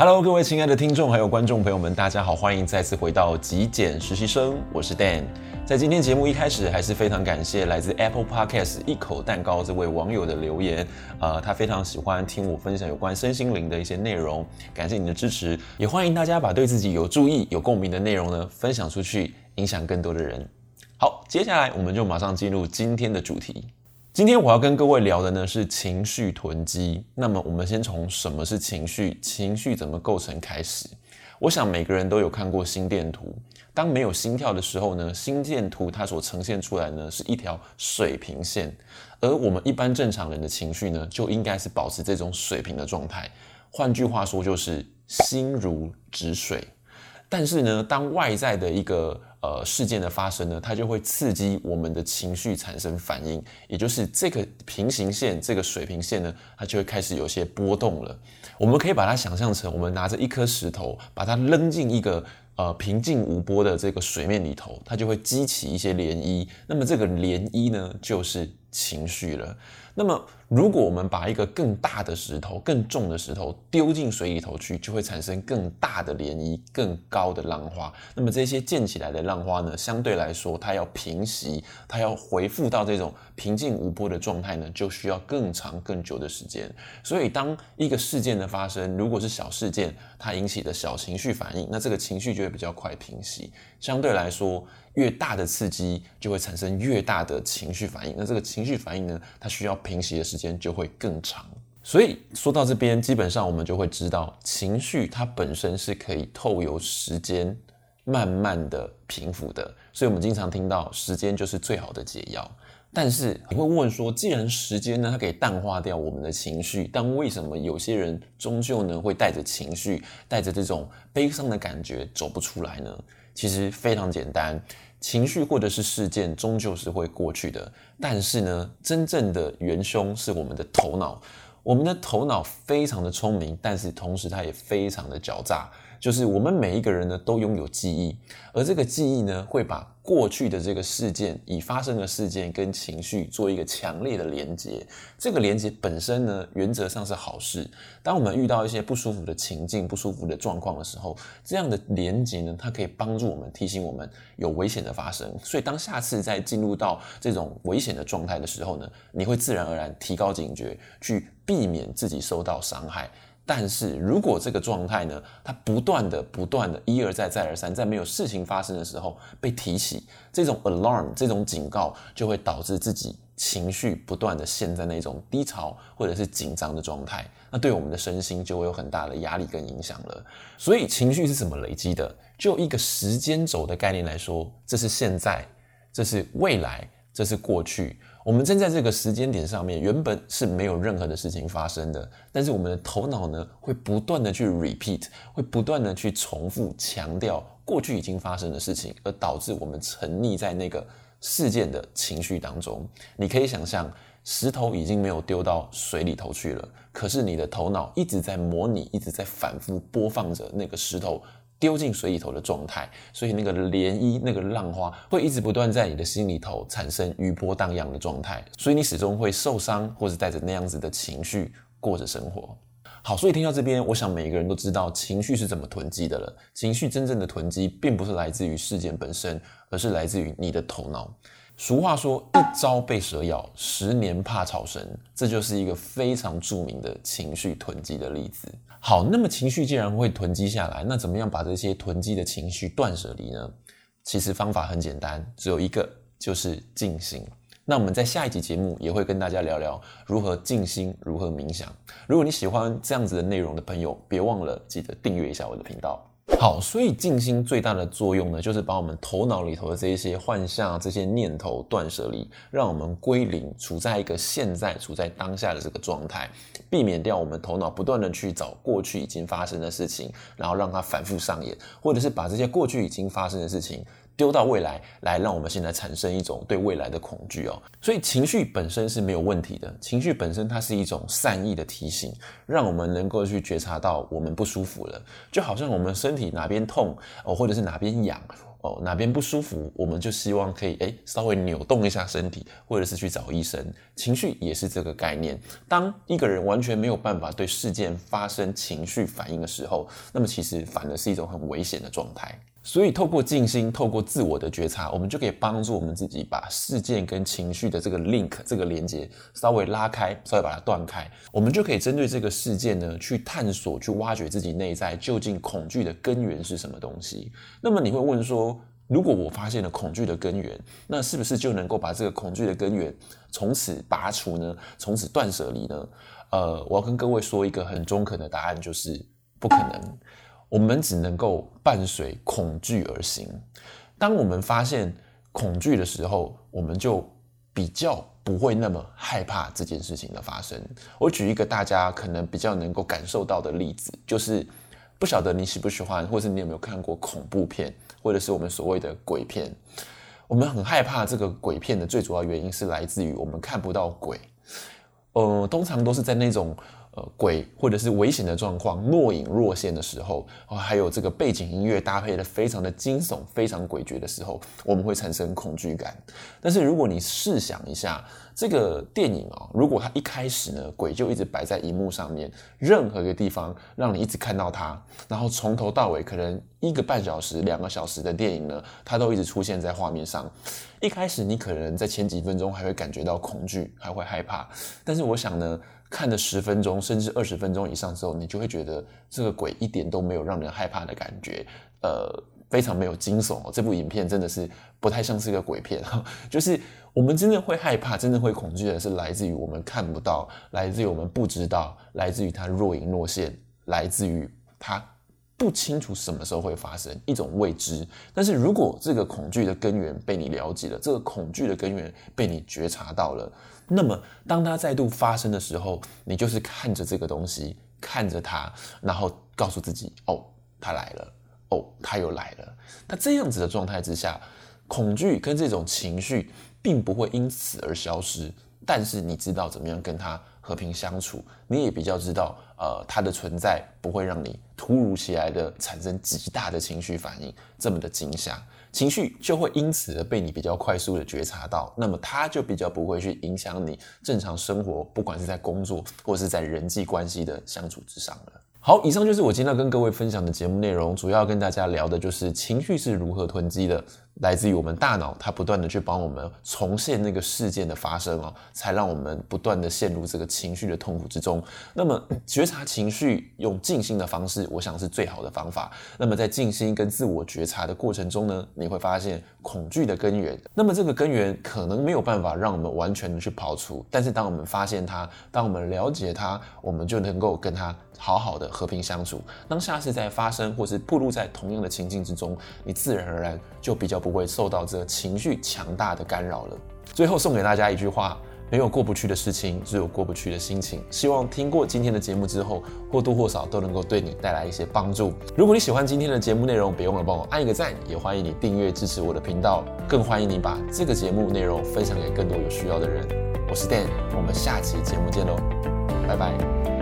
[0.00, 5.24] Hello，各位亲爱的听众还有观众朋友们，大家好，欢迎再次回到极简实习生，我是 Dan。
[5.66, 10.86] 在今天节目一开始，还是非常感谢来自 Apple Podcast 一口蛋糕这位网友的留言，
[11.18, 20.48] 呃，他非常喜欢听我分享有关身心灵的一些内容，感谢你的支持，也欢迎大家把对自己有注意、有共鸣的内容呢分享出去，影响更多的人。
[20.96, 23.64] 好，接下来我们就马上进入今天的主题。
[24.18, 27.04] 今天我要跟各位聊的呢是情绪囤积。
[27.14, 30.88] 那么我们先从什么是情绪，情绪怎么构成开始。
[31.38, 33.32] 我想每个人都有看过心电图。
[33.72, 38.76] 当没有心跳的时候呢，心电图它所呈现出来呢是一条水平线。
[39.20, 43.30] 而我们一般正常人的情绪呢，就应该是保持这种水平的状态。
[43.70, 46.66] 换句话说，就是心如止水。
[47.28, 58.18] 但是呢，当外在的一个呃事件的发生呢，它就会刺激我们的情绪产生反应，也就是这个平行线、这个水平线呢，它就会开始有些波动了。
[58.58, 62.24] 我们可以把它想象成，我们拿着一颗石头，把它扔进一个
[62.58, 66.46] 呃平静无波的这个水面里头，它就会激起一些涟漪。
[66.66, 69.56] 那么这个涟漪呢，就是情绪了。
[69.94, 77.92] 那么，如果我们把一个更大的石头、更重的石头丢进水里头去，就会产生更大的涟漪、更高的浪花。
[78.14, 86.72] 那么这些溅起来的浪花呢，相对来说，它要平息，它要恢复到这种平静无波的状态呢，就需要更长、更久的时间。
[87.02, 93.52] 所以，当一个事件的发生，如果是小事件，它引起的小情绪反应，那这个情绪就会比较快平息。
[93.78, 101.46] 相对来说，越大的刺激就会产生越大的情绪反应，那这个情绪反应呢，它需要平息的时间就会更长。
[101.82, 107.56] 所以说到这边，基本上我们就会知道，情绪它本身是可以透由时间
[108.04, 109.74] 慢慢的平复的。
[109.92, 112.50] 所以我们经常听到，时间就是最好的解药。
[112.92, 122.98] 但是你会问说，既然时间呢，它可以淡化掉我们的情绪，但为什么有些人终究呢会带着情绪，带着这种悲伤的感觉走不出来呢？
[123.34, 124.60] 其实非常简单。
[125.00, 131.20] 情绪或者是事件终究是会过去的，但是呢，真正的元凶是我们的头脑。
[131.62, 135.70] 我们的头脑非常的聪明，但是同时它也非常的狡诈。
[136.00, 138.16] 就是我们每一个人呢都拥有记忆，
[138.52, 144.86] 而这个记忆呢会把过去的这个事件，已发生的事件跟情绪做一个强烈的连接。
[145.18, 147.68] 这个连接本身呢原则上是好事。
[148.02, 155.30] 当我们遇到一些不舒服的情境、不舒服的状况的时候，这样的连接呢它可以帮助我们提醒我们有危险的发生。
[155.42, 163.10] 所以当下次再进入到这种危险的状态的时候呢，你会自然而然提高警觉，去避免自己受到伤害。
[163.48, 180.24] 但是如果这个状态呢，它不断的、不断的，一而再、再而三，在没有事情发生的时候被提起，这种 alarm 这种警告，就会导致自己情绪不断的陷在那种低潮或者是紧张的状态，那对我们的身心就会有很大的压力跟影响了。
[180.58, 182.14] 所以情绪是怎么累积的？
[182.36, 185.42] 就一个时间轴的概念来说，这是现在，
[185.90, 186.86] 这是未来，
[187.18, 187.98] 这是过去。
[188.24, 195.02] 我们正在这个时间点上面，原本是没有任何的事情发生的，但是我们的头脑呢，会不断的去 repeat，
[195.32, 200.86] 会不断的去重复强调过去已经发生的事情，而导致我们沉溺在那个
[201.20, 202.88] 事件的情绪当中。
[203.16, 203.92] 你可以想象，
[204.22, 211.20] 石头已经没有丢到水里头去了，可是你的头脑一直在模拟，一直在反复播放着那个石头。
[211.58, 222.56] 丢进水里头的状态，所以那个涟漪、那个浪花会一直不断在你的心里头产生余波荡漾的状态，所以你始终会受伤，或者带着那样子的情绪过着生活。
[223.02, 226.36] 好，所以听到这边，我想每一个人都知道情绪是怎么囤积的了。
[226.52, 229.40] 情绪真正的囤积，并不是来自于事件本身，
[229.70, 231.12] 而是来自于你的头脑。
[231.60, 234.80] 俗话说：“一朝被蛇咬，十年怕草绳。”
[235.12, 238.48] 这就是一个非常著名的情绪囤积的例子。
[238.78, 243.50] 好，那么情绪既然会囤积下来，那怎么样把这些囤积的情绪断舍离呢？
[244.04, 245.86] 其实方法很简单，只有一个，
[246.16, 247.26] 就是静心。
[247.64, 251.74] 那我们在下一集节目也会跟大家聊聊如何静心，如何冥想。
[252.06, 256.08] 如果你喜欢这样子的内容的朋友，别忘了记得订阅一下我的频道。
[256.36, 266.30] 好，所以静心最大的作用呢，就是把我们头脑里头的这一些幻象、这些念头断舍离，让我们归零，处在一个现在、处在当下的这个状态，
[266.70, 273.84] 避免掉我们头脑不断的去找过去已经发生的事情，然后让它反复上演，或者是把这些过去已经发生的事情。
[274.18, 277.62] 丢到未来来，让我们现在产生一种对未来的恐惧哦。
[277.80, 282.12] 所以情绪本身是没有问题的，情绪本身它是一种善意的提醒，
[282.44, 285.00] 让我们能够去觉察到我们不舒服了。
[285.30, 288.20] 就好像我们身体哪边痛哦，或者是哪边痒，
[288.62, 293.64] 哦，哪边不舒服，我们就希望可以诶稍微扭动一下身体，或者是去找医生。
[293.94, 295.40] 情绪也是这个概念。
[295.68, 302.36] 当一个人完全没有办法对事件发生情绪反应的时候，那么其实反而是一种很危险的状态。
[302.68, 311.10] 所以，透过静心，透过自我的觉察，我们就可以帮助我们自己把事件跟情绪的这个 link 这个连接稍微拉开，稍微把它断开。
[311.32, 317.32] 我们就可以针对这个事件呢，去探索、去挖掘自己内在究竟恐惧的根源是什么东西。
[317.62, 322.94] 那么你会问说，如果我发现了恐惧的根源，那是不是就能够把这个恐惧的根源
[323.30, 324.54] 从此拔除呢？
[324.76, 325.88] 从此断舍离呢？
[326.32, 329.02] 呃，我要跟各位说一个很中肯的答案，就是
[329.38, 329.98] 不可能。
[330.48, 333.28] 我们只能够伴随恐惧而行。
[333.98, 334.94] 当我们发现
[335.32, 337.06] 恐惧的时候，我们就
[337.52, 340.58] 比较不会那么害怕这件事情的发生。
[340.98, 344.46] 我举一个大家可能比较能够感受到的例子，就是
[344.98, 349.54] 不晓得你喜不喜欢，或是你有没有看过恐怖片，或者是我们所谓的鬼片。
[350.26, 354.18] 我们很害怕这个鬼片的最主要原因是来自于我们看不到鬼。
[355.12, 356.56] 呃，通常都是在那种。
[357.16, 365.96] 鬼或者是危险的状况若隐若现的时候，还有这个背景音乐搭配的非常的惊悚、非常诡谲的时候，我们会产生恐惧感。
[366.40, 368.04] 但是如果你试想一下，
[368.34, 380.30] 这个电影啊，如果它一开始呢，鬼就一直摆在荧幕上面，任何一个地方让你一直看到它，然后从头到尾可能一个半小时、两个小时的电影呢，它都一直出现在画面上。
[380.80, 384.48] 一开始你可能在前几分钟还会感觉到恐惧，还会害怕，
[384.84, 385.60] 但是我想呢。
[385.90, 391.46] 看了十分钟甚至二十分钟以上之后，你就会觉得这个鬼一点都没有让人害怕的感觉，
[391.82, 393.50] 呃，非常没有惊悚哦。
[393.52, 394.48] 这部影片真的是
[394.80, 395.82] 不太像是个鬼片，
[396.28, 396.60] 就是
[396.92, 403.36] 我们真的会害怕、真的会恐惧的是来自于我们看不到，来自于我们不知道，来自于它若隐若现，
[403.66, 404.84] 来自于它
[405.38, 407.86] 不清楚什么时候会发生一种未知。
[408.12, 413.32] 但是如果这个恐惧的根源被你了解了，这个恐惧的根源被你觉察到了。
[413.68, 420.24] 那么，当它再度发生的时候，你就是看着这个东西，看着它，然后告诉自己：哦，
[420.58, 421.12] 它来了，
[421.50, 422.54] 哦，它又来了。
[422.88, 424.20] 那这样子的状态之下，
[424.66, 428.32] 恐惧跟这种情绪并不会因此而消失，
[428.66, 438.42] 但是你知道怎么样跟它和平相处，你也比较知道，呃，它的存在不会让你突如其来的产生极大的情绪反应，这么的惊吓。
[438.70, 448.32] 情绪就会因此而被你比较快速的觉察到，那么它就比较不会去影响你正常生活，不管是在工作或是在人际关系的相处之上了。
[448.60, 453.82] 好，以上就是我今天要跟各位分享的节目内容，主要跟大家聊的就是情绪是如何囤积的。
[454.20, 461.42] 来自于我们大脑，它不断的去帮我们重现那个事件的发生哦，才让我们不断的陷入这个情绪的痛苦之中。
[461.74, 465.70] 那么 觉察情绪，用静心的方式，我想是最好的方法。
[465.96, 470.38] 那么在静心跟自我觉察的过程中呢，你会发现恐惧的根源。
[470.54, 479.20] 那么这个根源可能没有办法让我们完全的去刨除，但是当我们发现它，当我们了解它，我们就能够跟它好好的和平相处。
[479.48, 484.08] 当下次再发生或是暴露在同样的情境之中，你自然而然就比较不。
[484.18, 486.56] 会受到这情绪强大的干扰了。
[486.92, 488.18] 最后送给大家一句话：
[488.50, 490.82] 没有过不去的事情，只有过不去的心情。
[490.90, 495.12] 希望听过今天的节目之后，或多或少都能够对你带来一些帮助。
[495.36, 503.06] 如果你喜欢今天的节目内容，别忘了帮我按一个赞，也欢迎你订阅支持我的频道，更欢迎你把这个节目内容分享给更多有需要的人。
[503.48, 505.36] 我是 Dan，我们下期节目见喽，
[506.08, 506.77] 拜拜。